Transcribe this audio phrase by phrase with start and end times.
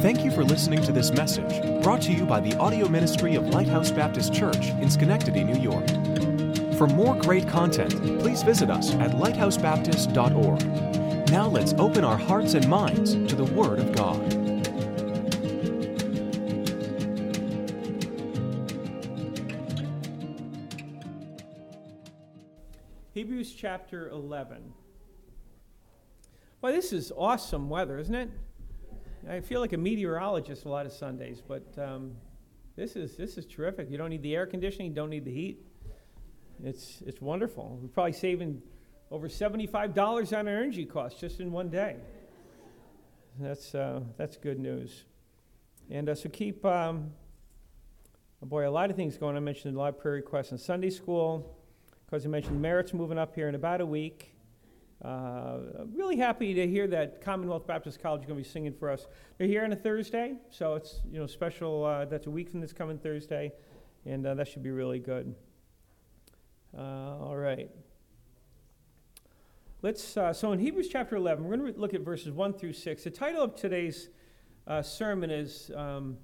[0.00, 3.48] Thank you for listening to this message brought to you by the audio ministry of
[3.48, 5.86] Lighthouse Baptist Church in Schenectady, New York.
[6.78, 11.30] For more great content, please visit us at lighthousebaptist.org.
[11.30, 14.18] Now let's open our hearts and minds to the Word of God.
[23.12, 24.72] Hebrews chapter 11.
[26.62, 28.30] Well, this is awesome weather, isn't it?
[29.28, 32.12] I feel like a meteorologist a lot of Sundays, but um,
[32.76, 33.90] this is this is terrific.
[33.90, 35.64] You don't need the air conditioning, you don't need the heat.
[36.64, 37.78] It's it's wonderful.
[37.80, 38.62] We're probably saving
[39.10, 41.96] over seventy-five dollars on our energy costs just in one day.
[43.38, 45.04] That's uh, that's good news.
[45.90, 46.64] And uh, so keep.
[46.64, 47.10] Um,
[48.42, 49.36] oh boy, a lot of things going.
[49.36, 51.56] I mentioned a lot of prayer requests in Sunday school.
[52.06, 54.34] Because I mentioned merits moving up here in about a week.
[55.04, 55.58] Uh,
[55.94, 59.06] really happy to hear that Commonwealth Baptist College is going to be singing for us.
[59.38, 61.84] They're here on a Thursday, so it's you know special.
[61.84, 63.50] Uh, that's a week from this coming Thursday,
[64.04, 65.34] and uh, that should be really good.
[66.76, 67.70] Uh, all right.
[69.80, 70.18] Let's.
[70.18, 73.04] Uh, so in Hebrews chapter 11, we're going to look at verses 1 through 6.
[73.04, 74.10] The title of today's
[74.82, 75.70] sermon is.
[75.74, 76.18] Um,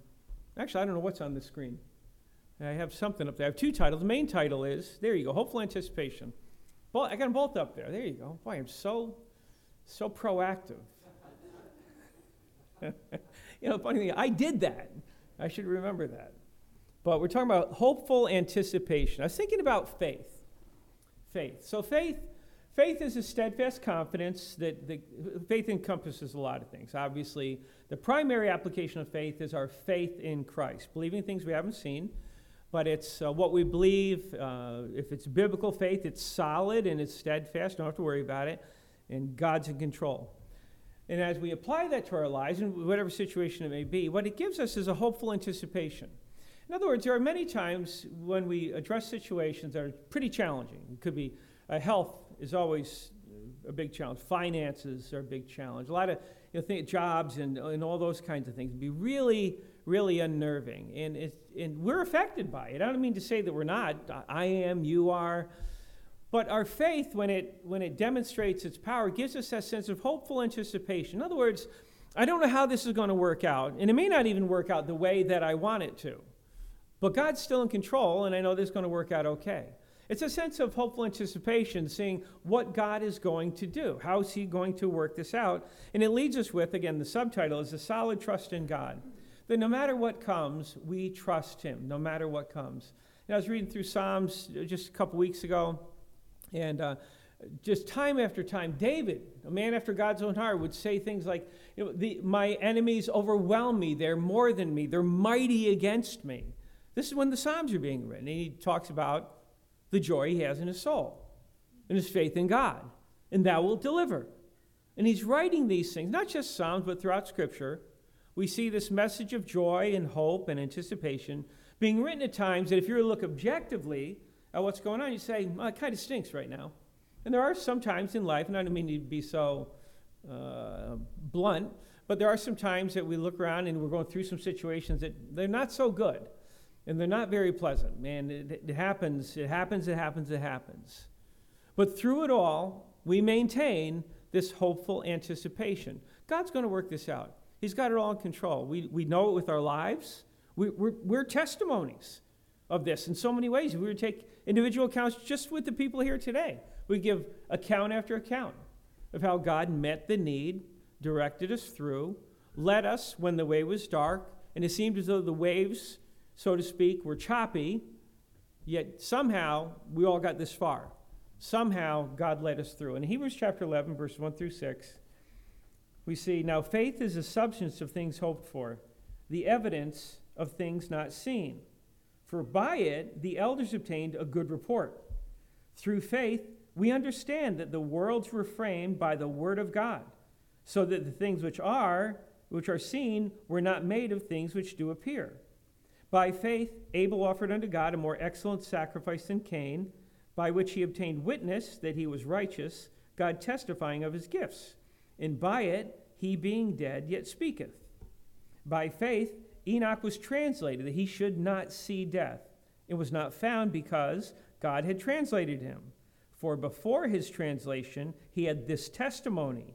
[0.59, 1.79] actually, I don't know what's on the screen.
[2.61, 3.47] I have something up there.
[3.47, 4.01] I have two titles.
[4.03, 6.35] The main title is there you go, hopeful anticipation.
[6.97, 7.91] Well, I got them both up there.
[7.91, 8.39] There you go.
[8.43, 9.19] Boy, I'm so,
[9.85, 10.81] so proactive.
[12.81, 14.93] you know, funny thing, I did that.
[15.39, 16.33] I should remember that.
[17.05, 19.21] But we're talking about hopeful anticipation.
[19.21, 20.41] I was thinking about faith.
[21.35, 21.67] Faith.
[21.67, 22.17] So faith,
[22.75, 24.99] faith is a steadfast confidence that the,
[25.51, 26.95] faith encompasses a lot of things.
[26.95, 31.75] Obviously, the primary application of faith is our faith in Christ, believing things we haven't
[31.75, 32.09] seen
[32.77, 34.35] but it's uh, what we believe.
[34.35, 37.79] Uh, if it's biblical faith, it's solid and it's steadfast.
[37.79, 38.63] Don't have to worry about it.
[39.09, 40.35] And God's in control.
[41.09, 44.27] And as we apply that to our lives, in whatever situation it may be, what
[44.27, 46.11] it gives us is a hopeful anticipation.
[46.69, 50.83] In other words, there are many times when we address situations that are pretty challenging.
[50.93, 51.33] It could be
[51.71, 53.11] uh, health is always
[53.67, 56.19] a big challenge, finances are a big challenge, a lot of
[56.53, 58.75] you know, think, jobs and, and all those kinds of things.
[58.75, 60.93] Be really really unnerving.
[60.97, 62.83] And, it, and we're affected by it.
[62.83, 63.97] I don't mean to say that we're not.
[64.29, 65.49] I am, you are.
[66.31, 70.01] But our faith, when it, when it demonstrates its power, gives us that sense of
[70.01, 71.21] hopeful anticipation.
[71.21, 71.67] In other words,
[72.15, 74.49] I don't know how this is going to work out, and it may not even
[74.49, 76.21] work out the way that I want it to.
[77.01, 79.67] But God's still in control, and I know this is going to work out okay.
[80.09, 84.01] It's a sense of hopeful anticipation, seeing what God is going to do.
[84.03, 85.69] How is He going to work this out?
[85.95, 89.03] And it leads us with, again, the subtitle is a solid trust in God
[89.49, 92.93] that no matter what comes, we trust Him, no matter what comes.
[93.29, 95.79] And I was reading through Psalms just a couple weeks ago,
[96.53, 96.97] and uh,
[97.63, 101.51] just time after time, David, a man after God's own heart, would say things like,
[101.77, 106.55] you know, the, My enemies overwhelm me, they're more than me, they're mighty against me.
[106.95, 108.27] This is when the Psalms are being written.
[108.27, 109.35] And he talks about
[109.91, 111.23] the joy he has in his soul
[111.89, 112.83] and his faith in God,
[113.31, 114.27] and that will deliver.
[114.97, 117.83] And he's writing these things, not just Psalms, but throughout Scripture,
[118.37, 121.45] we see this message of joy and hope and anticipation
[121.79, 124.19] being written at times that if you look objectively
[124.55, 126.71] at what's going on, you say, well, it kind of stinks right now.
[127.25, 129.69] And there are some times in life, and I don't mean to be so
[130.31, 130.97] uh,
[131.33, 131.71] blunt,
[132.07, 135.01] but there are some times that we look around and we're going through some situations
[135.01, 136.29] that they're not so good
[136.87, 138.01] and they're not very pleasant.
[138.01, 141.09] Man, it, it happens, it happens, it happens, it happens.
[141.75, 146.01] But through it all, we maintain this hopeful anticipation.
[146.27, 147.35] God's going to work this out.
[147.61, 148.67] He's got it all in control.
[148.67, 150.25] We, we know it with our lives.
[150.57, 152.21] We, we're, we're testimonies
[152.69, 153.77] of this in so many ways.
[153.77, 158.17] we would take individual accounts just with the people here today, we give account after
[158.17, 158.55] account
[159.13, 160.63] of how God met the need,
[161.01, 162.17] directed us through,
[162.57, 165.99] led us when the way was dark, and it seemed as though the waves,
[166.37, 167.83] so to speak, were choppy,
[168.65, 170.89] yet somehow we all got this far.
[171.39, 172.97] Somehow God led us through.
[172.97, 174.95] In Hebrews chapter 11, verse 1 through 6,
[176.07, 178.79] we see now faith is the substance of things hoped for,
[179.29, 181.61] the evidence of things not seen.
[182.25, 185.03] For by it the elders obtained a good report.
[185.75, 186.43] Through faith,
[186.77, 190.03] we understand that the worlds were framed by the word of God,
[190.65, 192.21] so that the things which are,
[192.51, 195.33] which are seen, were not made of things which do appear.
[196.11, 199.93] By faith, Abel offered unto God a more excellent sacrifice than Cain,
[200.37, 204.76] by which he obtained witness that he was righteous, God testifying of his gifts
[205.19, 207.85] and by it he being dead yet speaketh.
[208.65, 209.33] By faith
[209.67, 212.41] Enoch was translated that he should not see death.
[212.89, 215.81] It was not found because God had translated him.
[216.33, 219.75] For before his translation he had this testimony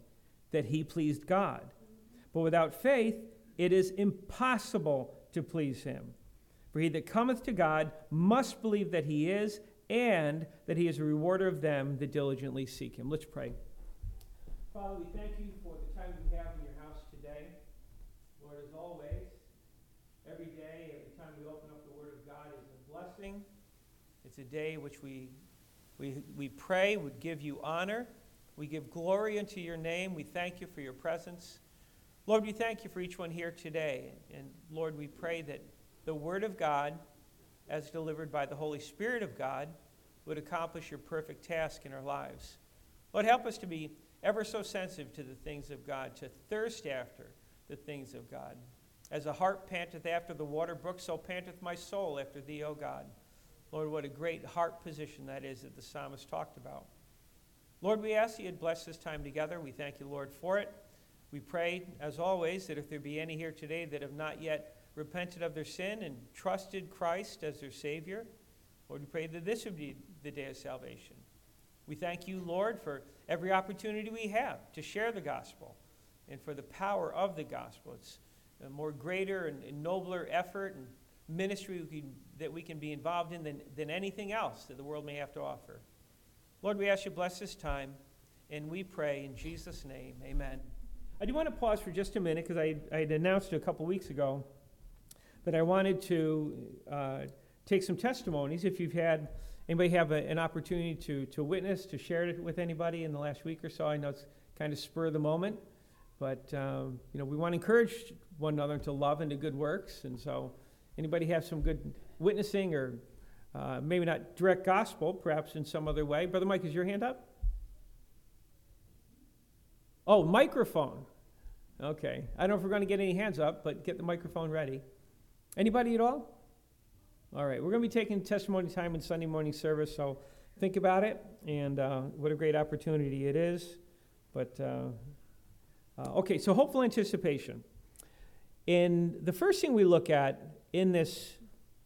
[0.51, 1.73] that he pleased God.
[2.33, 3.15] But without faith
[3.57, 6.13] it is impossible to please him.
[6.71, 9.59] For he that cometh to God must believe that he is,
[9.89, 13.09] and that he is a rewarder of them that diligently seek him.
[13.09, 13.53] Let's pray.
[14.73, 17.47] Father, we thank you for the time we have in your house today.
[18.41, 19.27] Lord, as always,
[20.25, 23.43] every day, every time we open up the Word of God is a blessing.
[24.23, 25.27] It's a day which we,
[25.97, 28.07] we, we pray would give you honor.
[28.55, 30.15] We give glory unto your name.
[30.15, 31.59] We thank you for your presence.
[32.25, 34.13] Lord, we thank you for each one here today.
[34.33, 35.61] And Lord, we pray that
[36.05, 36.97] the Word of God,
[37.67, 39.67] as delivered by the Holy Spirit of God,
[40.25, 42.57] would accomplish your perfect task in our lives.
[43.11, 43.91] Lord, help us to be
[44.23, 47.31] ever so sensitive to the things of God, to thirst after
[47.69, 48.55] the things of God.
[49.09, 52.73] As a heart panteth after the water brook, so panteth my soul after thee, O
[52.73, 53.05] God.
[53.71, 56.85] Lord, what a great heart position that is that the psalmist talked about.
[57.81, 59.59] Lord, we ask you'd bless this time together.
[59.59, 60.71] We thank you, Lord, for it.
[61.31, 64.75] We pray, as always, that if there be any here today that have not yet
[64.95, 68.25] repented of their sin and trusted Christ as their Savior,
[68.89, 71.15] Lord, we pray that this would be the day of salvation.
[71.91, 75.75] We thank you, Lord, for every opportunity we have to share the gospel
[76.29, 77.95] and for the power of the gospel.
[77.95, 78.19] It's
[78.65, 80.87] a more greater and, nobler effort and
[81.27, 84.83] ministry we can, that we can be involved in than, than anything else that the
[84.85, 85.81] world may have to offer.
[86.61, 87.93] Lord, we ask you to bless this time,
[88.49, 90.61] and we pray in Jesus' name, amen.
[91.19, 93.59] I do want to pause for just a minute because I, I had announced a
[93.59, 94.45] couple weeks ago
[95.43, 96.57] that I wanted to
[96.89, 97.19] uh,
[97.65, 98.63] take some testimonies.
[98.63, 99.27] If you've had
[99.69, 103.19] anybody have a, an opportunity to, to witness, to share it with anybody in the
[103.19, 104.25] last week or so, I know it's
[104.57, 105.57] kind of spur of the moment,
[106.19, 109.55] but um, you know we want to encourage one another to love and to good
[109.55, 110.03] works.
[110.03, 110.51] And so,
[110.97, 112.95] anybody have some good witnessing or
[113.53, 116.25] uh, maybe not direct gospel, perhaps in some other way?
[116.25, 117.27] Brother Mike, is your hand up?
[120.07, 121.05] Oh, microphone.
[121.81, 122.23] Okay.
[122.37, 124.49] I don't know if we're going to get any hands up, but get the microphone
[124.49, 124.81] ready.
[125.57, 126.40] Anybody at all?
[127.33, 127.63] All right.
[127.63, 130.17] We're going to be taking testimony time in Sunday morning service, so
[130.59, 133.77] think about it and uh, what a great opportunity it is.
[134.33, 134.89] But, uh,
[135.97, 137.63] uh, okay, so hopeful anticipation.
[138.67, 140.41] And the first thing we look at
[140.73, 141.37] in this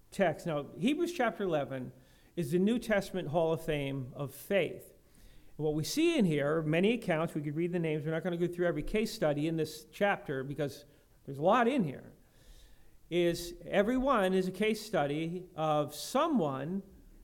[0.10, 1.92] text, now, Hebrews chapter 11
[2.36, 4.96] is the New Testament Hall of Fame of faith.
[5.58, 8.04] What we see in here, many accounts, we could read the names.
[8.04, 10.86] We're not going to go through every case study in this chapter because
[11.24, 12.15] there's a lot in here.
[13.10, 16.82] Is every one is a case study of someone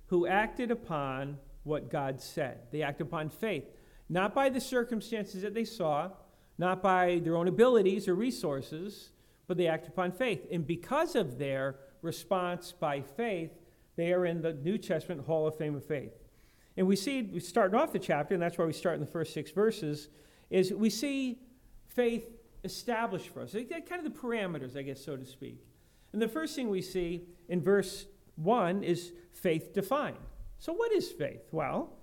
[0.07, 2.60] who acted upon what God said.
[2.72, 3.66] They acted upon faith,
[4.07, 6.12] not by the circumstances that they saw,
[6.57, 9.12] not by their own abilities or resources,
[9.48, 10.45] but they acted upon faith.
[10.51, 13.51] And because of their response by faith,
[13.95, 16.13] they are in the New Testament Hall of Fame of Faith.
[16.78, 19.33] And we see, starting off the chapter, and that's why we start in the first
[19.33, 20.10] six verses,
[20.50, 21.39] is we see
[21.88, 22.25] faith
[22.63, 23.54] established for us.
[23.54, 25.66] Kind of the parameters, I guess, so to speak.
[26.13, 28.05] And the first thing we see in verse
[28.35, 30.17] 1 is faith defined.
[30.59, 31.47] So, what is faith?
[31.51, 31.93] Well,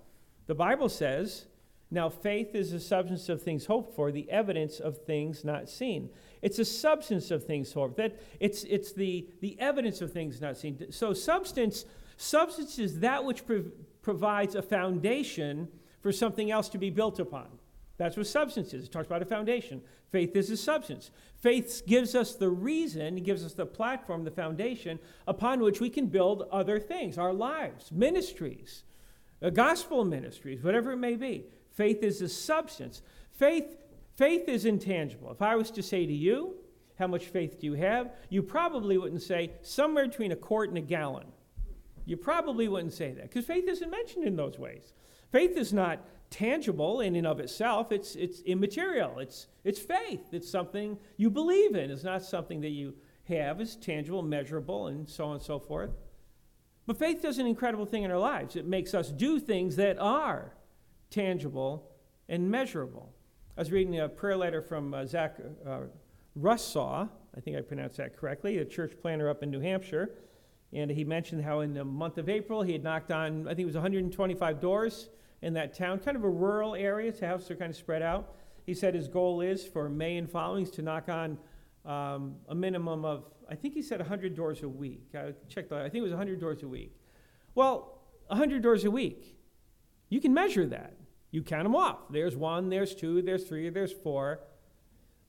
[0.47, 1.45] the Bible says,
[1.91, 6.09] now faith is the substance of things hoped for, the evidence of things not seen.
[6.41, 7.97] It's a substance of things hoped.
[7.97, 10.91] That it's it's the the evidence of things not seen.
[10.91, 11.85] So substance
[12.17, 13.43] substance is that which
[14.01, 15.67] provides a foundation
[16.01, 17.47] for something else to be built upon.
[17.99, 18.85] That's what substance is.
[18.85, 19.81] It talks about a foundation.
[20.09, 21.11] Faith is a substance.
[21.35, 26.07] Faith gives us the reason, gives us the platform, the foundation upon which we can
[26.07, 28.83] build other things, our lives, ministries,
[29.53, 31.43] gospel ministries, whatever it may be.
[31.71, 33.01] Faith is a substance.
[33.31, 33.77] Faith,
[34.15, 35.29] faith is intangible.
[35.31, 36.55] If I was to say to you,
[36.97, 38.11] how much faith do you have?
[38.29, 41.27] You probably wouldn't say somewhere between a quart and a gallon.
[42.05, 44.93] You probably wouldn't say that because faith isn't mentioned in those ways.
[45.31, 49.19] Faith is not tangible in and of itself, it's, it's immaterial.
[49.19, 50.27] It's, it's faith.
[50.31, 51.91] It's something you believe in.
[51.91, 52.93] It's not something that you
[53.27, 53.61] have.
[53.61, 55.91] It's tangible, measurable, and so on and so forth.
[56.85, 58.55] But faith does an incredible thing in our lives.
[58.55, 60.53] It makes us do things that are
[61.09, 61.91] tangible
[62.27, 63.13] and measurable.
[63.57, 65.81] I was reading a prayer letter from uh, Zach uh,
[66.39, 70.11] Russaw, I think I pronounced that correctly, a church planter up in New Hampshire.
[70.71, 73.61] And he mentioned how in the month of April he had knocked on, I think
[73.61, 75.09] it was 125 doors
[75.41, 77.11] in that town, kind of a rural area.
[77.11, 78.35] The houses are kind of spread out.
[78.65, 81.37] He said his goal is for May and following to knock on
[81.85, 85.07] um, a minimum of, I think he said 100 doors a week.
[85.15, 85.71] I checked.
[85.71, 86.95] I think it was 100 doors a week.
[87.55, 89.37] Well, 100 doors a week,
[90.09, 90.93] you can measure that.
[91.31, 92.09] You count them off.
[92.09, 94.41] There's one, there's two, there's three, there's four.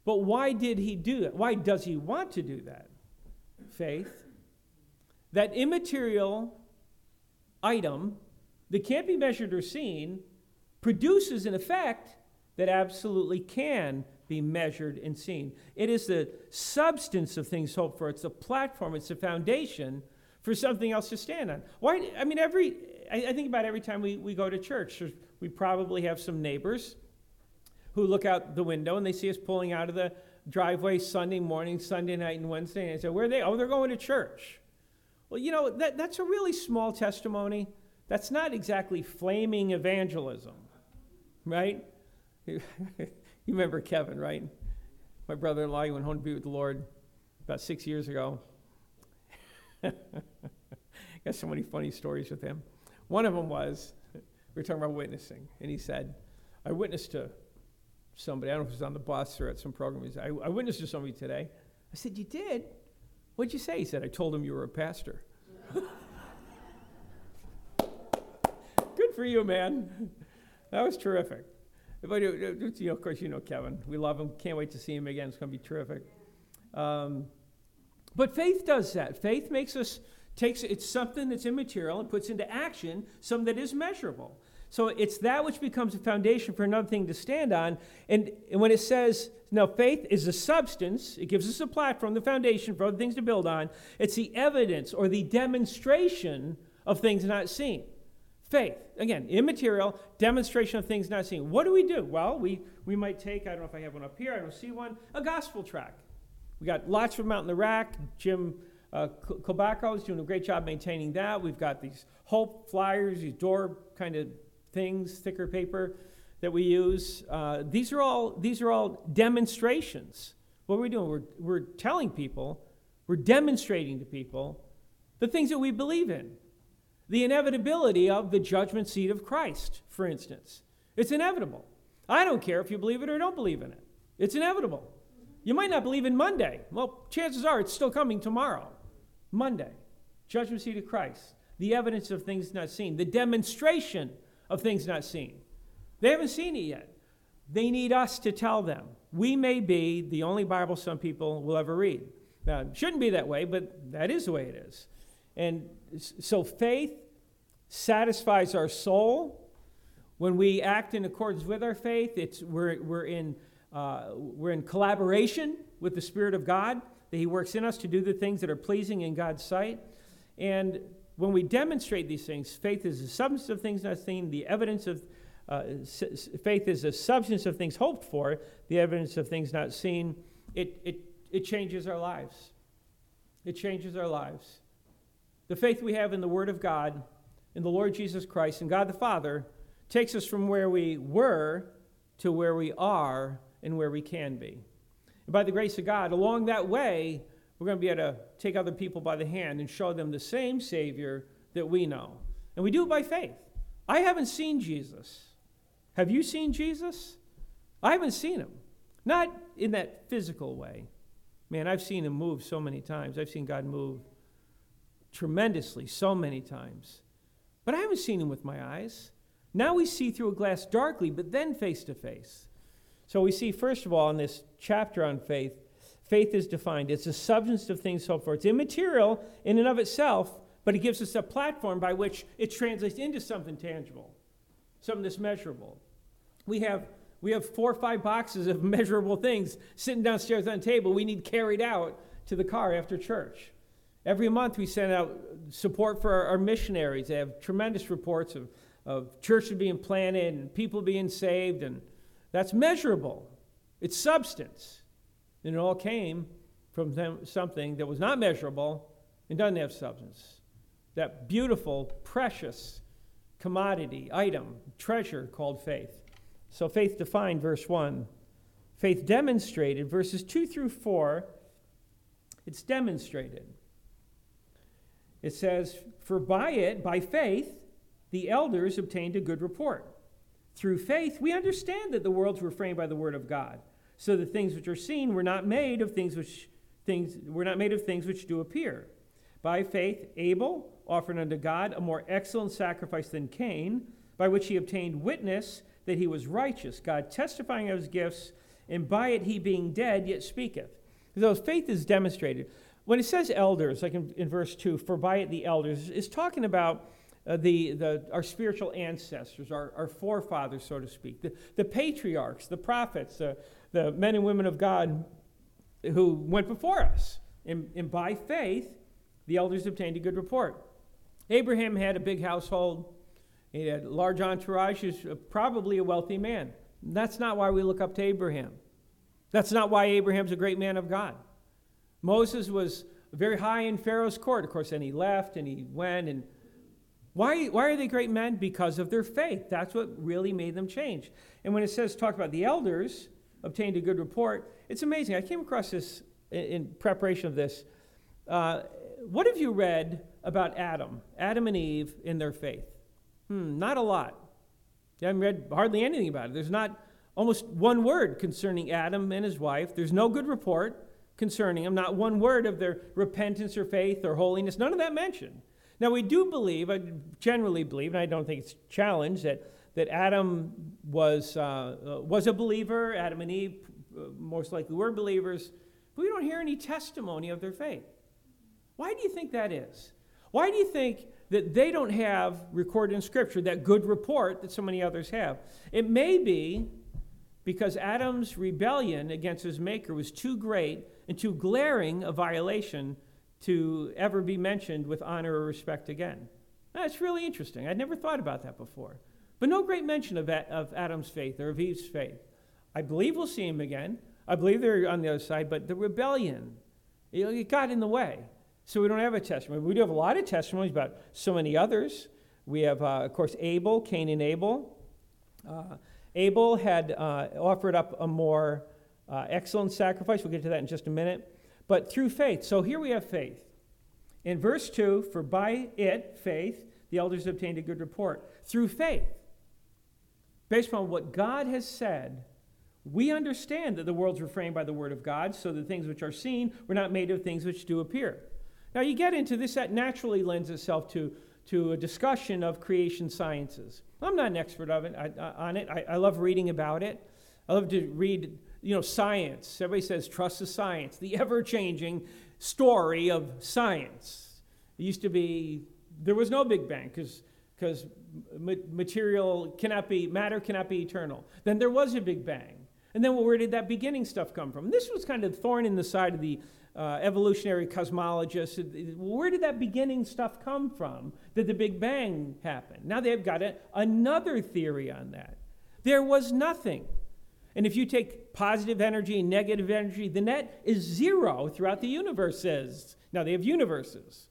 [0.04, 1.34] But why did he do that?
[1.34, 2.88] Why does he want to do that?
[3.72, 4.20] Faith
[5.32, 6.60] that immaterial
[7.62, 8.16] item
[8.70, 10.20] that can't be measured or seen
[10.80, 12.16] produces an effect
[12.56, 15.52] that absolutely can be measured and seen.
[15.74, 20.02] It is the substance of things hoped for, it's the platform, it's the foundation
[20.42, 21.62] for something else to stand on.
[21.80, 22.10] Why?
[22.16, 22.76] I mean, every,
[23.10, 25.02] I, I think about every time we, we go to church,
[25.40, 26.96] we probably have some neighbors
[27.94, 30.12] who look out the window and they see us pulling out of the
[30.48, 33.42] driveway Sunday morning, Sunday night, and Wednesday, and they say, Where are they?
[33.42, 34.60] Oh, they're going to church.
[35.28, 37.68] Well, you know, that, that's a really small testimony.
[38.10, 40.56] That's not exactly flaming evangelism,
[41.44, 41.84] right?
[42.46, 42.60] you
[43.46, 44.42] remember Kevin, right?
[45.28, 46.84] My brother in law, he went home to be with the Lord
[47.44, 48.40] about six years ago.
[49.84, 49.94] Got
[51.30, 52.64] so many funny stories with him.
[53.06, 54.20] One of them was we
[54.56, 56.12] were talking about witnessing, and he said,
[56.66, 57.30] I witnessed to
[58.16, 60.10] somebody, I don't know if it was on the bus or at some program, he
[60.10, 61.48] said, I, I witnessed to somebody today.
[61.92, 62.64] I said, You did?
[63.36, 63.78] What'd you say?
[63.78, 65.22] He said, I told him you were a pastor.
[69.10, 70.10] Good for you, man.
[70.70, 71.44] That was terrific.
[72.02, 73.78] But, you know, of course, you know Kevin.
[73.86, 74.30] We love him.
[74.38, 75.28] Can't wait to see him again.
[75.28, 76.02] It's going to be terrific.
[76.74, 77.26] Um,
[78.16, 79.20] but faith does that.
[79.20, 80.00] Faith makes us
[80.36, 84.38] takes it's something that's immaterial and puts into action something that is measurable.
[84.70, 87.76] So it's that which becomes a foundation for another thing to stand on.
[88.08, 92.14] And, and when it says, now faith is a substance, it gives us a platform,
[92.14, 93.68] the foundation for other things to build on.
[93.98, 97.82] It's the evidence or the demonstration of things not seen.
[98.50, 101.50] Faith, again, immaterial, demonstration of things not seen.
[101.50, 102.04] What do we do?
[102.04, 104.40] Well, we, we might take, I don't know if I have one up here, I
[104.40, 105.94] don't see one, a gospel track.
[106.60, 107.94] We got lots them out in the rack.
[108.18, 108.54] Jim
[108.92, 111.40] uh, Kobako is doing a great job maintaining that.
[111.40, 114.26] We've got these hope flyers, these door kind of
[114.72, 115.94] things, thicker paper
[116.40, 117.22] that we use.
[117.30, 120.34] Uh, these are all these are all demonstrations.
[120.66, 121.08] What are we doing?
[121.08, 122.60] We're, we're telling people,
[123.06, 124.64] we're demonstrating to people
[125.18, 126.32] the things that we believe in.
[127.10, 130.62] The inevitability of the judgment seat of Christ, for instance.
[130.96, 131.66] It's inevitable.
[132.08, 133.82] I don't care if you believe it or don't believe in it.
[134.16, 134.88] It's inevitable.
[135.42, 136.60] You might not believe in Monday.
[136.70, 138.68] Well, chances are it's still coming tomorrow.
[139.32, 139.72] Monday,
[140.28, 144.10] judgment seat of Christ, the evidence of things not seen, the demonstration
[144.48, 145.40] of things not seen.
[146.00, 146.94] They haven't seen it yet.
[147.52, 148.84] They need us to tell them.
[149.12, 152.02] We may be the only Bible some people will ever read.
[152.46, 154.86] Now, it shouldn't be that way, but that is the way it is.
[155.36, 156.92] And so faith
[157.68, 159.48] satisfies our soul.
[160.18, 163.36] When we act in accordance with our faith, it's, we're, we're, in,
[163.72, 167.88] uh, we're in collaboration with the Spirit of God, that He works in us to
[167.88, 169.80] do the things that are pleasing in God's sight.
[170.36, 170.80] And
[171.16, 174.86] when we demonstrate these things, faith is the substance of things not seen, the evidence
[174.86, 175.02] of
[175.48, 175.62] uh,
[176.44, 180.14] faith is the substance of things hoped for, the evidence of things not seen.
[180.54, 182.52] It, it, it changes our lives.
[183.44, 184.59] It changes our lives.
[185.50, 187.02] The faith we have in the Word of God,
[187.56, 189.48] in the Lord Jesus Christ, and God the Father
[189.88, 191.72] takes us from where we were
[192.18, 194.62] to where we are and where we can be.
[195.26, 197.22] And by the grace of God, along that way,
[197.58, 200.12] we're going to be able to take other people by the hand and show them
[200.12, 202.18] the same Savior that we know.
[202.54, 203.34] And we do it by faith.
[203.88, 205.30] I haven't seen Jesus.
[205.94, 207.16] Have you seen Jesus?
[207.82, 208.52] I haven't seen him.
[209.04, 210.86] Not in that physical way.
[211.50, 213.18] Man, I've seen him move so many times.
[213.18, 213.98] I've seen God move
[215.12, 217.00] tremendously so many times.
[217.64, 219.10] But I haven't seen him with my eyes.
[219.52, 222.46] Now we see through a glass darkly, but then face to face.
[223.06, 225.52] So we see, first of all, in this chapter on faith,
[226.08, 226.90] faith is defined.
[226.90, 228.34] It's a substance of things hoped for.
[228.34, 232.52] It's immaterial in and of itself, but it gives us a platform by which it
[232.52, 234.12] translates into something tangible,
[234.80, 235.78] something that's measurable.
[236.46, 236.86] We have,
[237.20, 241.04] we have four or five boxes of measurable things sitting downstairs on the table we
[241.04, 243.50] need carried out to the car after church.
[244.06, 245.18] Every month we send out
[245.50, 247.08] support for our, our missionaries.
[247.08, 248.48] They have tremendous reports of,
[248.86, 251.80] of churches being planted and people being saved and
[252.32, 253.28] that's measurable,
[253.80, 254.82] it's substance.
[255.42, 256.26] And it all came
[256.70, 258.90] from them, something that was not measurable
[259.28, 260.40] and doesn't have substance.
[260.94, 262.80] That beautiful, precious
[263.38, 265.98] commodity, item, treasure called faith.
[266.50, 268.06] So faith defined, verse 1.
[268.76, 271.26] Faith demonstrated, verses 2 through 4,
[272.46, 273.44] it's demonstrated.
[275.22, 277.58] It says, For by it, by faith,
[278.10, 279.86] the elders obtained a good report.
[280.54, 283.60] Through faith, we understand that the worlds were framed by the word of God,
[283.96, 286.48] so the things which are seen were not made of things which
[286.86, 288.88] things were not made of things which do appear.
[289.42, 293.82] By faith, Abel offered unto God a more excellent sacrifice than Cain,
[294.16, 298.32] by which he obtained witness that he was righteous, God testifying of his gifts,
[298.68, 300.70] and by it he being dead yet speaketh.
[301.18, 302.50] So faith is demonstrated.
[302.84, 306.08] When it says elders, like in, in verse 2, for by it the elders, is
[306.08, 306.90] talking about
[307.26, 312.46] uh, the, the, our spiritual ancestors, our, our forefathers, so to speak, the, the patriarchs,
[312.46, 313.34] the prophets, uh,
[313.72, 315.04] the men and women of God
[315.82, 317.18] who went before us.
[317.46, 318.68] And, and by faith,
[319.26, 320.62] the elders obtained a good report.
[321.28, 322.92] Abraham had a big household,
[323.52, 326.52] he had a large entourage, he was probably a wealthy man.
[326.82, 328.52] That's not why we look up to Abraham.
[329.32, 331.14] That's not why Abraham's a great man of God.
[332.02, 334.44] Moses was very high in Pharaoh's court.
[334.44, 336.08] Of course, and he left and he went.
[336.08, 336.24] And
[337.12, 338.36] why, why are they great men?
[338.36, 339.50] Because of their faith.
[339.50, 341.10] That's what really made them change.
[341.44, 343.08] And when it says, talk about the elders
[343.42, 345.16] obtained a good report, it's amazing.
[345.16, 347.64] I came across this in, in preparation of this.
[348.28, 348.62] Uh,
[349.08, 352.64] what have you read about Adam, Adam and Eve in their faith?
[353.28, 354.14] Hmm, not a lot.
[355.00, 356.34] You haven't read hardly anything about it.
[356.34, 356.78] There's not
[357.16, 359.74] almost one word concerning Adam and his wife.
[359.74, 360.89] There's no good report
[361.20, 364.94] concerning them, not one word of their repentance or faith or holiness, none of that
[364.94, 365.42] mentioned.
[365.78, 366.80] Now, we do believe, I
[367.20, 372.26] generally believe, and I don't think it's challenged, that, that Adam was, uh, uh, was
[372.26, 373.58] a believer, Adam and Eve
[373.94, 375.52] uh, most likely were believers,
[375.94, 377.84] but we don't hear any testimony of their faith.
[378.76, 379.92] Why do you think that is?
[380.30, 384.52] Why do you think that they don't have recorded in Scripture that good report that
[384.52, 385.36] so many others have?
[385.70, 386.70] It may be
[387.44, 392.96] because Adam's rebellion against his Maker was too great and too glaring a violation
[393.40, 396.28] to ever be mentioned with honor or respect again.
[396.72, 397.66] That's really interesting.
[397.66, 398.96] I'd never thought about that before.
[399.40, 402.20] But no great mention of, of Adam's faith or of Eve's faith.
[402.76, 403.98] I believe we'll see him again.
[404.28, 406.54] I believe they're on the other side, but the rebellion,
[407.10, 408.20] it got in the way.
[408.64, 409.62] So we don't have a testimony.
[409.62, 412.06] We do have a lot of testimonies about so many others.
[412.46, 414.78] We have, uh, of course, Abel, Cain and Abel.
[415.48, 415.74] Uh,
[416.14, 418.62] Abel had uh, offered up a more
[419.10, 420.22] uh, excellent sacrifice.
[420.22, 421.36] We'll get to that in just a minute.
[421.66, 422.44] But through faith.
[422.44, 423.38] So here we have faith.
[424.24, 428.28] In verse 2, for by it, faith, the elders obtained a good report.
[428.44, 429.04] Through faith,
[430.48, 432.24] based upon what God has said,
[432.84, 435.86] we understand that the worlds were framed by the word of God, so the things
[435.86, 438.20] which are seen were not made of things which do appear.
[438.74, 441.12] Now, you get into this, that naturally lends itself to,
[441.46, 443.82] to a discussion of creation sciences.
[444.00, 445.68] I'm not an expert of it, I, on it.
[445.68, 447.04] I, I love reading about it.
[447.48, 449.60] I love to read you know, science.
[449.60, 452.06] Everybody says trust the science, the ever changing
[452.38, 454.42] story of science.
[454.78, 455.64] It used to be,
[456.02, 457.86] there was no Big Bang because
[458.70, 461.26] material cannot be, matter cannot be eternal.
[461.44, 462.66] Then there was a Big Bang.
[462.94, 464.70] And then where did that beginning stuff come from?
[464.70, 466.40] This was kind of thorn in the side of the
[466.74, 468.96] uh, evolutionary cosmologists.
[468.96, 471.12] Where did that beginning stuff come from?
[471.34, 472.78] Did the Big Bang happen?
[472.84, 475.36] Now they've got a, another theory on that.
[475.82, 476.86] There was nothing.
[477.56, 481.88] And if you take positive energy and negative energy, the net is zero throughout the
[481.88, 482.96] universes.
[483.12, 484.28] Now they have universes,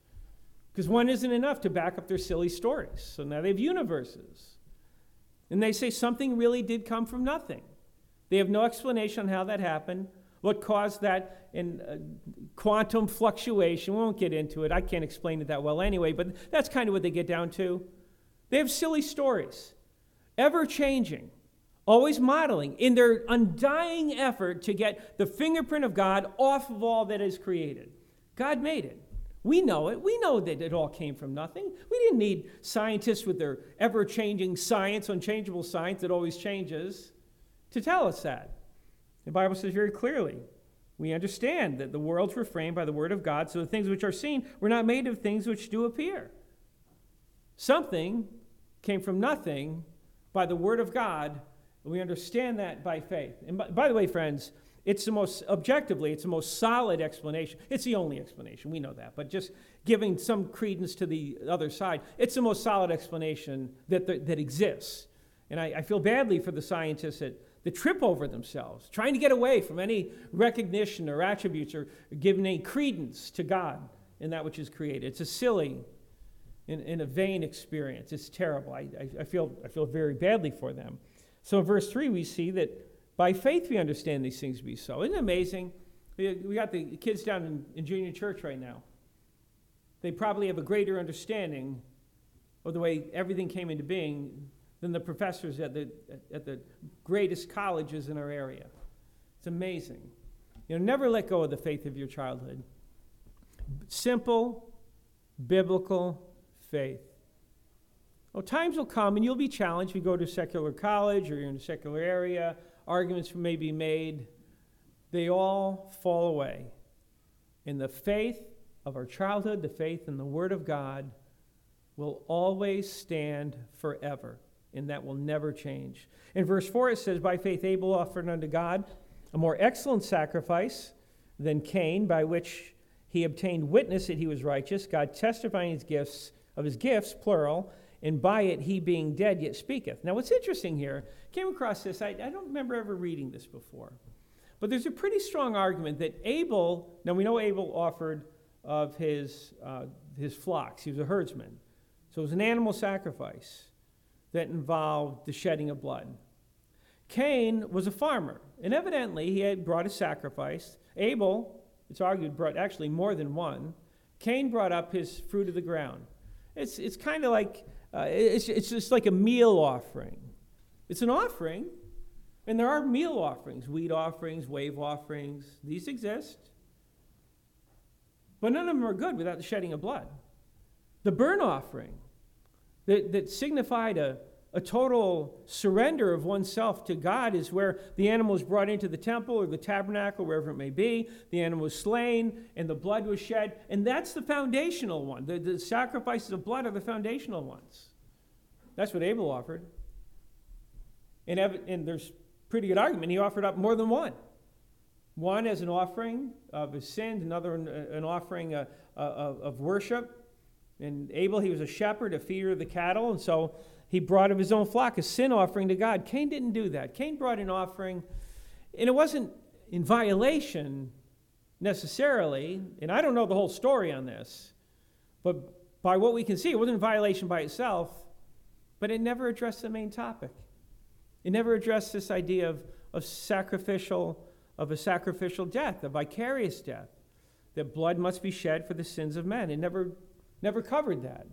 [0.72, 3.04] because one isn't enough to back up their silly stories.
[3.04, 4.56] So now they have universes.
[5.50, 7.64] And they say something really did come from nothing.
[8.30, 10.08] They have no explanation on how that happened,
[10.42, 11.98] what caused that in uh,
[12.56, 13.96] quantum fluctuation.
[13.96, 14.72] We won't get into it.
[14.72, 17.50] I can't explain it that well anyway, but that's kind of what they get down
[17.52, 17.84] to.
[18.50, 19.74] They have silly stories,
[20.38, 21.32] ever changing
[21.90, 27.06] always modeling in their undying effort to get the fingerprint of God off of all
[27.06, 27.90] that is created.
[28.36, 29.02] God made it.
[29.42, 30.00] We know it.
[30.00, 31.72] We know that it all came from nothing.
[31.90, 37.12] We didn't need scientists with their ever changing science, unchangeable science that always changes,
[37.72, 38.52] to tell us that.
[39.26, 40.38] The Bible says very clearly
[41.00, 43.90] we understand that the worlds were framed by the Word of God, so the things
[43.90, 46.30] which are seen were not made of things which do appear.
[47.58, 48.28] Something
[48.84, 49.86] came from nothing
[50.34, 51.42] by the Word of God
[51.90, 53.36] we understand that by faith.
[53.48, 54.52] And by, by, the way, friends,
[54.86, 57.60] it's the most, objectively, it's the most solid explanation.
[57.70, 59.14] It's the only explanation, we know that.
[59.16, 59.52] But just
[59.86, 65.08] giving some credence to the other side, it's the most solid explanation that, that, exists.
[65.50, 69.20] And I, I feel badly for the scientists that, that trip over themselves, trying to
[69.20, 71.88] get away from any recognition or attributes or
[72.20, 75.04] giving any credence to God in that which is created.
[75.04, 75.78] It's a silly
[76.68, 78.12] and, and a vain experience.
[78.14, 78.74] It's terrible.
[78.74, 81.00] I, I, I, feel, I feel very badly for them.
[81.50, 82.70] So in verse 3, we see that
[83.18, 85.02] by faith we understand these things to be so.
[85.02, 85.72] Isn't it amazing?
[86.16, 88.84] We, got the kids down in, in junior church right now.
[90.02, 91.82] They probably have a greater understanding
[92.66, 94.48] of the way everything came into being
[94.82, 95.90] than the professors at the,
[96.32, 96.60] at the
[97.04, 98.68] greatest colleges in our area.
[99.40, 100.08] It's amazing.
[100.68, 102.62] You know, never let go of the faith of your childhood.
[103.88, 104.70] Simple,
[105.48, 106.30] biblical
[106.70, 107.09] faith.
[108.34, 109.96] Well, times will come and you'll be challenged.
[109.96, 112.56] You go to secular college or you're in a secular area,
[112.88, 114.28] arguments may be made.
[115.12, 116.68] They all fall away.
[117.66, 118.40] In the faith
[118.86, 121.12] of our childhood, the faith in the Word of God,
[122.00, 124.40] will always stand forever,
[124.74, 126.08] and that will never change.
[126.34, 128.86] In verse 4, it says, By faith Abel offered unto God
[129.34, 130.94] a more excellent sacrifice
[131.38, 132.74] than Cain, by which
[133.10, 137.72] he obtained witness that he was righteous, God testifying his gifts of his gifts, plural,
[138.02, 140.04] and by it he being dead yet speaketh.
[140.04, 143.94] Now, what's interesting here, came across this, I, I don't remember ever reading this before,
[144.60, 148.26] but there's a pretty strong argument that Abel, now we know Abel offered
[148.64, 149.86] of his, uh,
[150.18, 151.60] his flocks, he was a herdsman.
[152.12, 153.66] So it was an animal sacrifice
[154.32, 156.18] that involved the shedding of blood.
[157.08, 160.78] Cain was a farmer, and evidently he had brought a sacrifice.
[160.98, 163.74] Abel, it's argued, brought actually more than one.
[164.20, 166.06] Cain brought up his fruit of the ground.
[166.56, 170.20] It's, it's kind of like, uh, it's, it's just like a meal offering.
[170.90, 171.66] It's an offering,
[172.48, 175.46] and there are meal offerings, wheat offerings, wave offerings.
[175.64, 176.38] These exist.
[178.42, 180.08] But none of them are good without the shedding of blood.
[181.04, 181.94] The burnt offering
[182.86, 184.18] that, that signified a,
[184.52, 188.98] a total surrender of oneself to God is where the animal is brought into the
[188.98, 191.08] temple or the tabernacle, wherever it may be.
[191.30, 193.60] The animal was slain and the blood was shed.
[193.70, 195.26] And that's the foundational one.
[195.26, 197.90] The, the sacrifices of blood are the foundational ones.
[198.76, 199.64] That's what Abel offered.
[201.28, 202.12] And, and there's
[202.50, 203.12] pretty good argument.
[203.12, 204.14] He offered up more than one.
[205.14, 210.26] One as an offering of his sins, another an offering of, uh, uh, of worship.
[210.80, 213.54] And Abel, he was a shepherd, a feeder of the cattle, and so
[213.90, 216.06] he brought of his own flock a sin offering to God.
[216.06, 216.94] Cain didn't do that.
[216.94, 218.04] Cain brought an offering,
[218.78, 219.32] and it wasn't
[219.72, 220.92] in violation
[221.60, 224.54] necessarily, and I don't know the whole story on this,
[225.24, 227.90] but by what we can see, it wasn't in violation by itself,
[228.80, 230.32] but it never addressed the main topic.
[231.24, 232.62] It never addressed this idea of,
[232.94, 234.24] of sacrificial,
[234.58, 236.90] of a sacrificial death, a vicarious death,
[237.56, 239.50] that blood must be shed for the sins of men.
[239.50, 239.92] It never,
[240.42, 241.26] never covered that.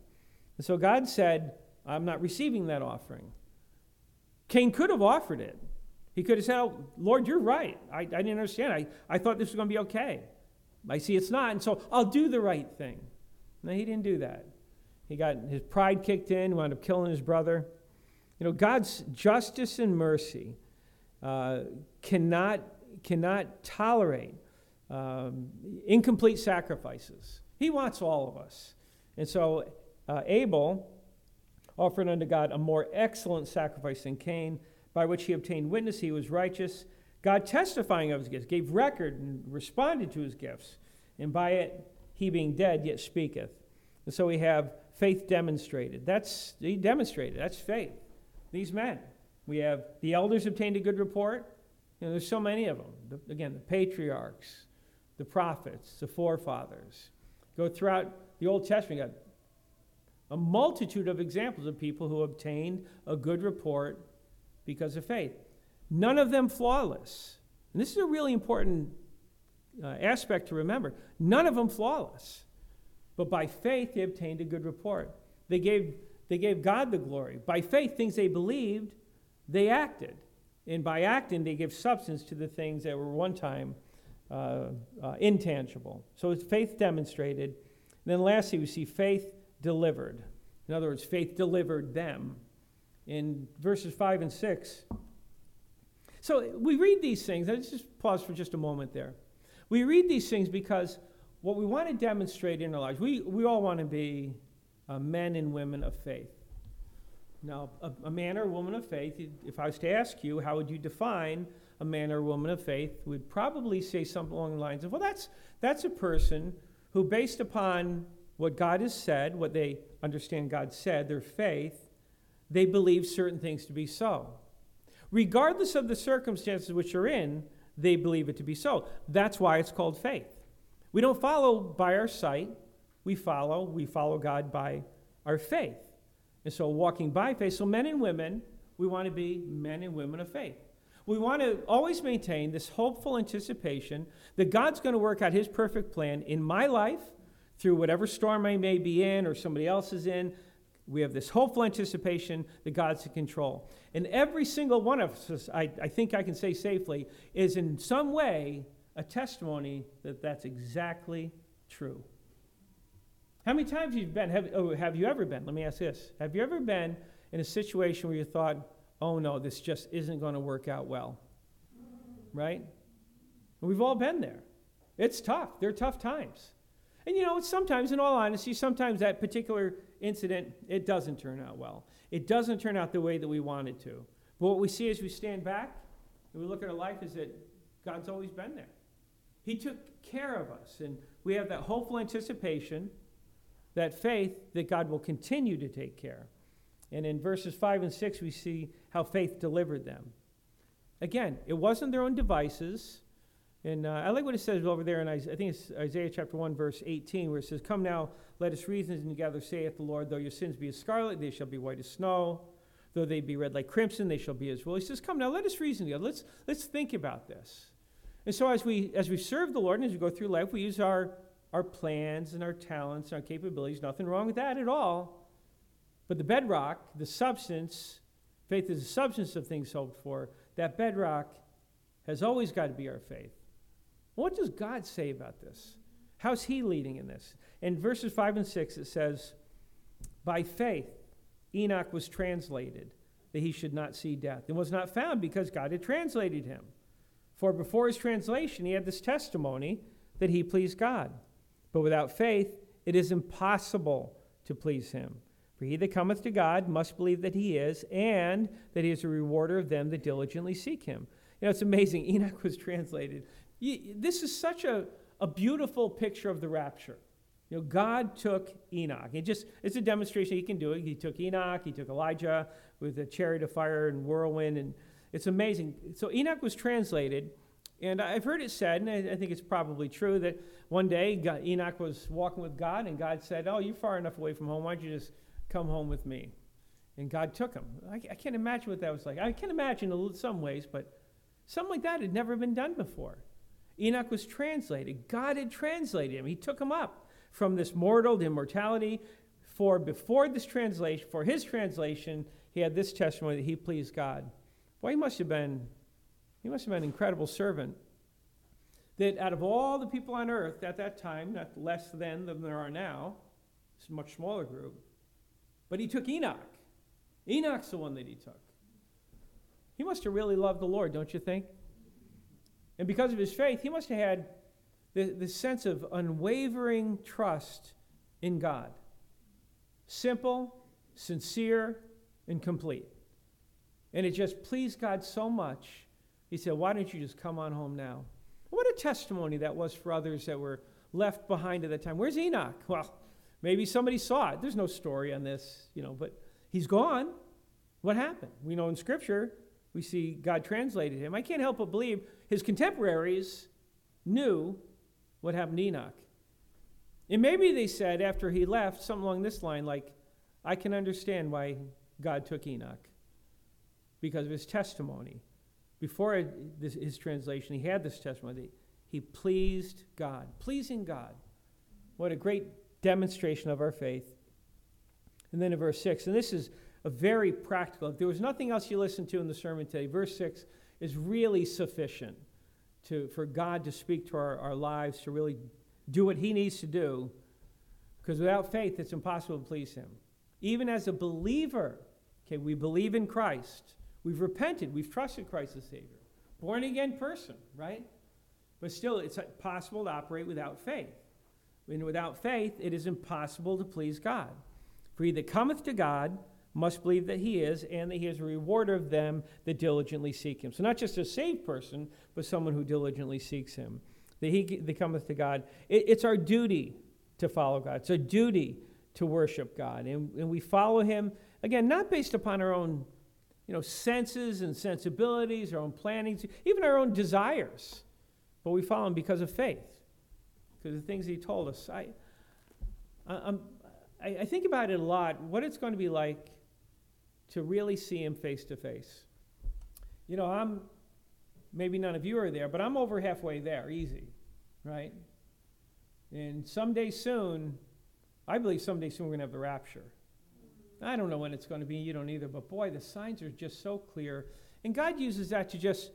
[0.57, 1.53] And so God said,
[1.87, 3.33] I'm not receiving that offering.
[4.49, 5.59] Cain could have offered it.
[6.14, 7.79] He could have said, oh, Lord, you're right.
[7.92, 8.72] I, I didn't understand.
[8.72, 10.20] I, I thought this was going to be okay.
[10.88, 13.01] I see it's not, and so I'll do the right thing.
[13.62, 14.46] No, he didn't do that.
[15.09, 17.66] He got his pride kicked in, wound up killing his brother.
[18.38, 20.57] You know, God's justice and mercy
[21.22, 21.61] uh,
[22.03, 22.61] cannot,
[23.03, 24.35] cannot tolerate
[24.90, 25.49] um,
[25.87, 27.40] incomplete sacrifices.
[27.59, 28.75] He wants all of us.
[29.16, 29.64] And so
[30.09, 30.88] uh, Abel
[31.77, 34.61] offered unto God a more excellent sacrifice than Cain,
[34.95, 36.85] by which he obtained witness he was righteous.
[37.23, 40.79] God testifying of his gifts, gave record and responded to his gifts,
[41.19, 43.51] and by it he being dead yet speaketh.
[44.07, 46.07] And so we have faith demonstrated.
[46.07, 47.39] That's he demonstrated.
[47.39, 47.93] That's faith.
[48.53, 48.99] These men.
[49.47, 51.57] We have the elders obtained a good report.
[52.01, 52.93] You know, there's so many of them.
[53.09, 54.67] The, again, the patriarchs,
[55.19, 57.11] the prophets, the forefathers.
[57.57, 59.01] Go throughout the Old Testament.
[59.01, 59.15] You got
[60.31, 64.01] a multitude of examples of people who obtained a good report
[64.65, 65.33] because of faith.
[65.91, 67.37] None of them flawless.
[67.73, 68.91] And this is a really important
[69.83, 70.95] uh, aspect to remember.
[71.19, 72.45] None of them flawless.
[73.17, 75.15] But by faith, they obtained a good report.
[75.49, 75.95] They gave,
[76.29, 77.39] they gave God the glory.
[77.45, 78.95] By faith, things they believed,
[79.49, 80.17] they acted.
[80.67, 83.77] And by acting, they give substance to the things that were one time
[84.31, 84.71] uh,
[85.03, 86.05] uh, intangible.
[86.17, 87.51] So it's faith demonstrated.
[87.51, 89.31] And then lastly, we see faith
[89.67, 90.23] delivered.
[90.69, 92.37] In other words, faith delivered them.
[93.09, 94.85] In verses 5 and 6.
[96.21, 97.49] So we read these things.
[97.49, 99.15] Let's just pause for just a moment there.
[99.69, 100.99] We read these things because
[101.41, 104.35] what we want to demonstrate in our lives, we, we all want to be
[104.89, 106.31] uh, men and women of faith.
[107.43, 110.39] Now, a, a, man or a woman of faith, if I was to ask you,
[110.39, 111.45] how would you define
[111.81, 112.93] a man or a woman of faith?
[113.05, 115.29] We'd probably say something along the lines of, well, that's,
[115.61, 116.55] that's a person
[116.93, 121.88] who, based upon what God has said, what they understand God said, their faith,
[122.51, 124.29] they believe certain things to be so.
[125.11, 127.44] Regardless of the circumstances which are in,
[127.79, 128.87] they believe it to be so.
[129.09, 130.29] That's why it's called faith.
[130.92, 132.51] We don't follow by our sight,
[133.05, 134.83] we follow, we follow God by
[135.25, 135.77] our faith.
[136.44, 138.42] And so walking by faith, so men and women,
[138.79, 140.57] we want to be men and women of faith.
[141.05, 145.49] We want to always maintain this hopeful anticipation that God's going to work out his
[145.49, 147.01] perfect plan in my life
[147.59, 150.33] through whatever storm I may be in or somebody else is in,
[150.87, 153.69] we have this hopeful anticipation that God's in control.
[153.95, 157.79] And every single one of us, I, I think I can say safely, is in
[157.79, 161.33] some way a testimony that that's exactly
[161.69, 162.05] true.
[163.45, 165.79] How many times have you been, have, oh, have you ever been, let me ask
[165.79, 166.97] this, have you ever been
[167.33, 168.57] in a situation where you thought,
[169.01, 171.19] oh no, this just isn't going to work out well?
[172.33, 172.62] Right?
[173.61, 174.42] We've all been there.
[174.99, 175.59] It's tough.
[175.61, 176.53] They're tough times.
[177.07, 181.57] And you know, sometimes, in all honesty, sometimes that particular incident, it doesn't turn out
[181.57, 181.85] well.
[182.11, 184.05] It doesn't turn out the way that we want it to.
[184.40, 185.77] But what we see as we stand back
[186.33, 187.35] and we look at our life is that
[187.85, 188.69] God's always been there.
[189.42, 190.81] He took care of us.
[190.81, 192.90] And we have that hopeful anticipation,
[193.75, 196.27] that faith that God will continue to take care.
[196.92, 200.12] And in verses 5 and 6, we see how faith delivered them.
[201.01, 203.03] Again, it wasn't their own devices.
[203.67, 206.37] And uh, I like what it says over there in I think it's Isaiah chapter
[206.37, 210.09] 1, verse 18, where it says, Come now, let us reason together, saith the Lord,
[210.09, 212.43] though your sins be as scarlet, they shall be white as snow.
[212.95, 214.77] Though they be red like crimson, they shall be as wool.
[214.77, 216.05] He says, Come now, let us reason together.
[216.05, 217.67] Let's, let's think about this.
[218.25, 220.53] And so as we as we serve the Lord and as we go through life,
[220.53, 221.11] we use our,
[221.53, 223.83] our plans and our talents and our capabilities.
[223.83, 225.29] Nothing wrong with that at all.
[226.07, 227.99] But the bedrock, the substance,
[228.49, 230.31] faith is the substance of things hoped for.
[230.55, 231.35] That bedrock
[232.07, 233.33] has always got to be our faith.
[234.17, 235.77] What does God say about this?
[236.19, 237.35] How's He leading in this?
[237.63, 239.35] In verses 5 and 6, it says,
[240.25, 240.89] By faith,
[241.55, 242.91] Enoch was translated
[243.33, 246.63] that he should not see death and was not found because God had translated him.
[247.37, 249.81] For before his translation, he had this testimony
[250.19, 251.13] that he pleased God.
[251.73, 252.49] But without faith,
[252.87, 255.17] it is impossible to please him.
[255.59, 259.05] For he that cometh to God must believe that he is, and that he is
[259.05, 261.07] a rewarder of them that diligently seek him.
[261.41, 262.07] You know, it's amazing.
[262.15, 263.25] Enoch was translated
[263.61, 264.87] this is such a,
[265.21, 266.99] a beautiful picture of the rapture.
[267.49, 269.11] You know, God took Enoch.
[269.12, 270.81] It just it's a demonstration he can do it.
[270.83, 272.49] He took Enoch, he took Elijah
[272.81, 274.75] with a chariot of fire and whirlwind, and
[275.12, 275.75] it's amazing.
[275.95, 277.31] So Enoch was translated,
[277.81, 280.38] and I've heard it said, and I, I think it's probably true, that
[280.69, 284.19] one day God, Enoch was walking with God, and God said, "Oh, you're far enough
[284.19, 284.64] away from home.
[284.64, 285.12] Why don't you just
[285.49, 286.33] come home with me?"
[286.99, 287.64] And God took him.
[287.90, 289.19] I, I can't imagine what that was like.
[289.19, 290.99] I can imagine in some ways, but
[291.47, 293.19] something like that had never been done before.
[293.79, 295.09] Enoch was translated.
[295.09, 296.27] God had translated him.
[296.27, 299.01] He took him up from this mortal to immortality.
[299.43, 304.31] For before this translation, for his translation, he had this testimony that he pleased God.
[304.81, 305.67] Boy, he must have been,
[306.43, 307.77] he must have been an incredible servant.
[308.99, 312.41] That out of all the people on earth at that time, not less than than
[312.41, 313.17] there are now,
[313.79, 314.81] it's a much smaller group,
[315.69, 316.55] but he took Enoch.
[317.29, 318.41] Enoch's the one that he took.
[319.77, 321.45] He must have really loved the Lord, don't you think?
[322.79, 324.27] And because of his faith, he must have had
[324.95, 327.73] the, the sense of unwavering trust
[328.23, 328.71] in God.
[329.87, 330.55] Simple,
[330.95, 331.79] sincere,
[332.29, 332.89] and complete.
[333.95, 335.87] And it just pleased God so much,
[336.29, 338.05] he said, Why don't you just come on home now?
[338.51, 340.62] What a testimony that was for others that were
[340.93, 341.99] left behind at that time.
[341.99, 342.55] Where's Enoch?
[342.69, 342.93] Well,
[343.43, 344.41] maybe somebody saw it.
[344.41, 346.19] There's no story on this, you know, but
[346.51, 347.09] he's gone.
[347.83, 348.33] What happened?
[348.43, 349.33] We know in Scripture
[349.77, 351.15] we see God translated him.
[351.15, 353.47] I can't help but believe his contemporaries
[354.07, 354.59] knew
[355.21, 355.95] what happened to Enoch.
[357.11, 359.93] And maybe they said after he left something along this line, like,
[360.43, 361.59] I can understand why
[362.01, 362.89] God took Enoch
[364.01, 365.21] because of his testimony.
[365.79, 366.25] Before
[366.59, 368.49] his translation, he had this testimony.
[368.89, 371.15] He pleased God, pleasing God.
[371.99, 372.47] What a great
[372.81, 374.15] demonstration of our faith.
[375.33, 376.49] And then in verse 6, and this is
[376.87, 377.88] a very practical.
[377.88, 380.46] If there was nothing else you listened to in the sermon today, verse 6
[380.79, 382.16] is really sufficient
[382.85, 385.37] to, for God to speak to our, our lives, to really
[385.90, 387.11] do what He needs to do.
[388.01, 389.88] Because without faith, it's impossible to please Him.
[390.40, 391.81] Even as a believer,
[392.25, 393.75] okay, we believe in Christ.
[394.05, 394.72] We've repented.
[394.72, 395.88] We've trusted Christ as Savior.
[396.40, 397.83] Born again person, right?
[398.61, 400.94] But still, it's possible to operate without faith.
[401.68, 404.31] And without faith, it is impossible to please God.
[404.94, 406.16] For he that cometh to God
[406.57, 410.11] must believe that he is, and that he is a rewarder of them that diligently
[410.11, 410.55] seek him.
[410.55, 413.83] So, not just a saved person, but someone who diligently seeks him.
[414.21, 415.42] That he that cometh to God.
[415.69, 416.75] It, it's our duty
[417.19, 418.57] to follow God, it's our duty
[418.95, 419.85] to worship God.
[419.85, 422.87] And, and we follow him, again, not based upon our own
[423.47, 427.83] you know, senses and sensibilities, our own plannings, even our own desires,
[428.45, 429.62] but we follow him because of faith,
[430.57, 431.69] because of the things he told us.
[431.69, 431.88] I,
[433.07, 433.35] I,
[434.03, 436.31] I, I think about it a lot, what it's going to be like
[437.31, 439.05] to really see him face to face.
[440.09, 440.61] You know, I'm,
[441.53, 444.09] maybe none of you are there, but I'm over halfway there, easy,
[444.65, 444.93] right?
[446.12, 447.59] And someday soon,
[448.29, 449.85] I believe someday soon we're going to have the rapture.
[450.83, 453.23] I don't know when it's going to be, you don't either, but boy, the signs
[453.23, 454.27] are just so clear.
[454.65, 455.91] And God uses that to just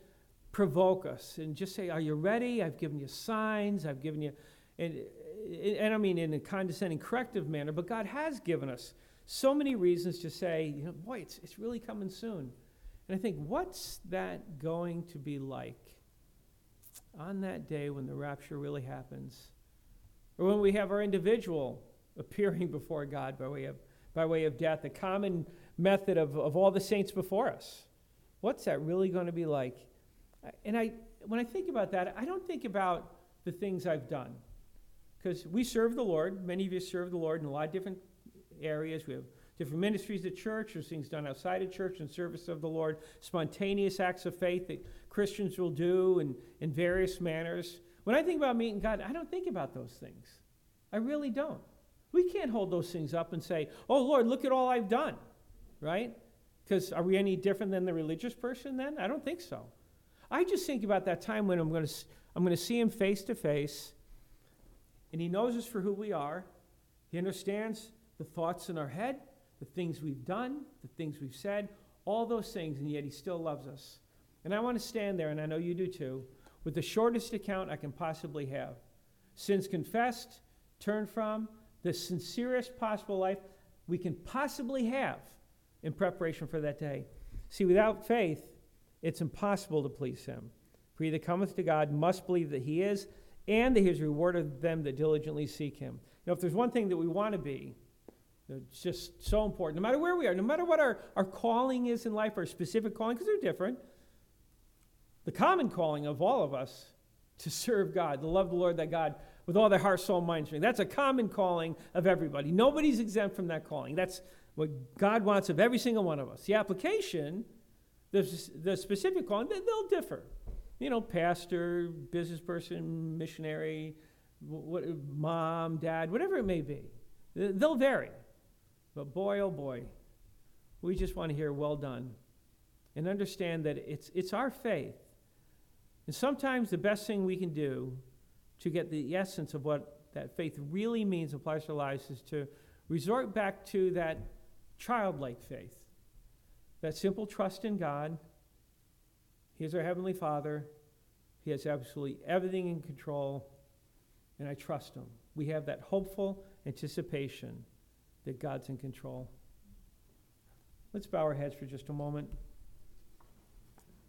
[0.51, 2.63] provoke us and just say, Are you ready?
[2.63, 4.31] I've given you signs, I've given you,
[4.79, 4.99] and,
[5.79, 8.93] and I mean in a condescending, corrective manner, but God has given us
[9.25, 12.51] so many reasons to say, you know, boy, it's, it's really coming soon.
[13.07, 15.95] And I think, what's that going to be like
[17.19, 19.49] on that day when the rapture really happens?
[20.41, 21.83] or when we have our individual
[22.17, 23.75] appearing before God by way of,
[24.13, 25.45] by way of death, a common
[25.77, 27.83] method of, of all the saints before us.
[28.41, 29.77] What's that really going to be like?
[30.65, 30.93] And I,
[31.27, 33.13] when I think about that, I don't think about
[33.45, 34.33] the things I've done.
[35.17, 36.45] Because we serve the Lord.
[36.45, 37.99] Many of you serve the Lord in a lot of different
[38.61, 39.07] areas.
[39.07, 39.23] We have
[39.57, 42.97] different ministries at church, there's things done outside of church in service of the Lord,
[43.19, 47.79] spontaneous acts of faith that Christians will do in, in various manners.
[48.05, 50.27] When I think about meeting God, I don't think about those things.
[50.91, 51.61] I really don't.
[52.11, 55.15] We can't hold those things up and say, oh, Lord, look at all I've done,
[55.79, 56.11] right?
[56.63, 58.97] Because are we any different than the religious person then?
[58.97, 59.65] I don't think so.
[60.29, 61.93] I just think about that time when I'm going to,
[62.35, 63.91] I'm going to see him face to face,
[65.11, 66.45] and he knows us for who we are.
[67.11, 67.91] He understands
[68.21, 69.15] the thoughts in our head,
[69.59, 71.69] the things we've done, the things we've said,
[72.05, 73.97] all those things, and yet he still loves us.
[74.45, 76.23] And I want to stand there, and I know you do too,
[76.63, 78.75] with the shortest account I can possibly have.
[79.33, 80.41] Sins confessed,
[80.79, 81.49] turned from,
[81.81, 83.39] the sincerest possible life
[83.87, 85.19] we can possibly have
[85.81, 87.07] in preparation for that day.
[87.49, 88.43] See, without faith,
[89.01, 90.51] it's impossible to please him.
[90.93, 93.07] For he that cometh to God must believe that he is,
[93.47, 95.99] and that he has rewarded them that diligently seek him.
[96.27, 97.75] Now, if there's one thing that we want to be,
[98.51, 99.81] it's just so important.
[99.81, 102.45] No matter where we are, no matter what our, our calling is in life, our
[102.45, 103.77] specific calling, because they're different,
[105.25, 106.87] the common calling of all of us
[107.39, 110.47] to serve God, to love the Lord that God with all their heart, soul, mind,
[110.47, 110.61] strength.
[110.61, 112.51] That's a common calling of everybody.
[112.51, 113.95] Nobody's exempt from that calling.
[113.95, 114.21] That's
[114.55, 116.43] what God wants of every single one of us.
[116.43, 117.45] The application,
[118.11, 118.21] the,
[118.63, 120.23] the specific calling, they'll differ.
[120.79, 123.95] You know, pastor, business person, missionary,
[124.39, 124.83] what,
[125.15, 126.83] mom, dad, whatever it may be.
[127.35, 128.09] They'll vary.
[128.95, 129.83] But boy, oh boy,
[130.81, 132.11] we just want to hear well done
[132.95, 134.95] and understand that it's, it's our faith.
[136.07, 137.97] And sometimes the best thing we can do
[138.59, 142.21] to get the essence of what that faith really means applies to our lives is
[142.23, 142.47] to
[142.89, 144.17] resort back to that
[144.77, 145.77] childlike faith,
[146.81, 148.17] that simple trust in God.
[149.57, 150.65] He is our Heavenly Father.
[151.45, 153.47] He has absolutely everything in control,
[154.37, 155.05] and I trust Him.
[155.35, 157.63] We have that hopeful anticipation
[158.25, 159.29] that God's in control.
[160.93, 162.29] Let's bow our heads for just a moment.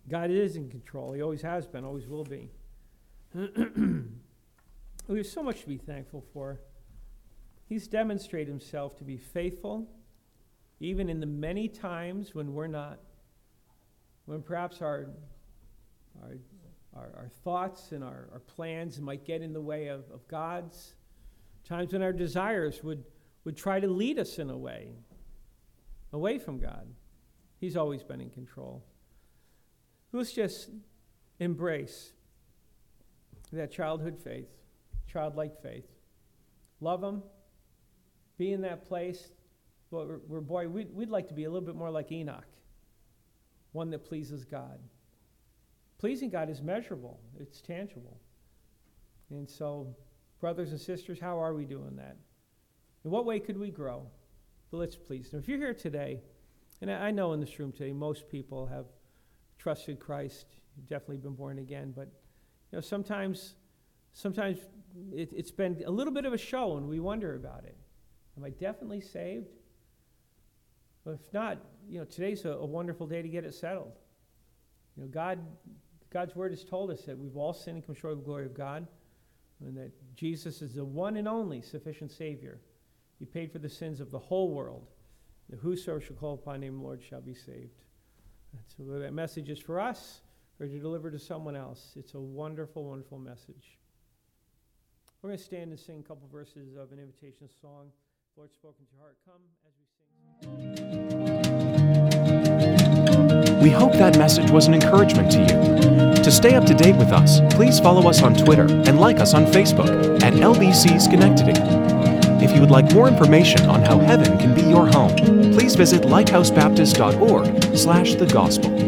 [0.08, 1.12] God is in control.
[1.12, 2.50] He always has been, always will be.
[3.34, 6.60] we have so much to be thankful for.
[7.68, 9.88] He's demonstrated himself to be faithful,
[10.80, 12.98] even in the many times when we're not,
[14.26, 15.08] when perhaps our,
[16.20, 16.36] our,
[16.94, 20.94] our, our thoughts and our, our plans might get in the way of, of God's,
[21.64, 23.04] times when our desires would
[23.44, 24.92] would try to lead us in a way
[26.12, 26.86] away from God.
[27.60, 28.84] He's always been in control.
[30.12, 30.68] Let's just
[31.40, 32.12] embrace
[33.52, 34.48] that childhood faith,
[35.06, 35.86] childlike faith.
[36.80, 37.22] Love Him.
[38.36, 39.28] Be in that place
[39.90, 42.46] where, where boy, we'd, we'd like to be a little bit more like Enoch,
[43.72, 44.78] one that pleases God.
[45.98, 48.18] Pleasing God is measurable, it's tangible.
[49.30, 49.94] And so,
[50.40, 52.16] brothers and sisters, how are we doing that?
[53.04, 54.06] In what way could we grow?
[54.70, 55.40] But let's please Him.
[55.40, 56.20] If you're here today,
[56.80, 58.86] and I know in this room today most people have
[59.58, 60.46] trusted Christ,
[60.88, 62.08] definitely been born again, but
[62.70, 63.54] you know sometimes,
[64.12, 64.58] sometimes
[65.12, 67.76] it, it's been a little bit of a show, and we wonder about it.
[68.36, 69.48] Am I definitely saved?
[71.04, 73.98] Well, if not, you know today's a, a wonderful day to get it settled.
[74.96, 75.38] You know, God,
[76.10, 78.46] God's word has told us that we've all sinned and come short of the glory
[78.46, 78.86] of God,
[79.60, 82.60] and that Jesus is the one and only sufficient Savior.
[83.22, 84.88] He paid for the sins of the whole world.
[85.48, 87.84] That whosoever shall call upon the name of the Lord shall be saved.
[88.76, 90.22] So that message is for us
[90.58, 91.92] or to deliver to someone else.
[91.94, 93.78] It's a wonderful, wonderful message.
[95.22, 97.92] We're going to stand and sing a couple verses of an invitation song.
[98.36, 99.16] Lord spoken to your heart.
[99.24, 99.84] Come as we
[103.46, 103.62] sing.
[103.62, 106.24] We hope that message was an encouragement to you.
[106.24, 109.32] To stay up to date with us, please follow us on Twitter and like us
[109.32, 112.21] on Facebook at LBC Schenectady.
[112.52, 115.16] If you would like more information on how heaven can be your home,
[115.54, 118.81] please visit lighthousebaptist.org slash the gospel.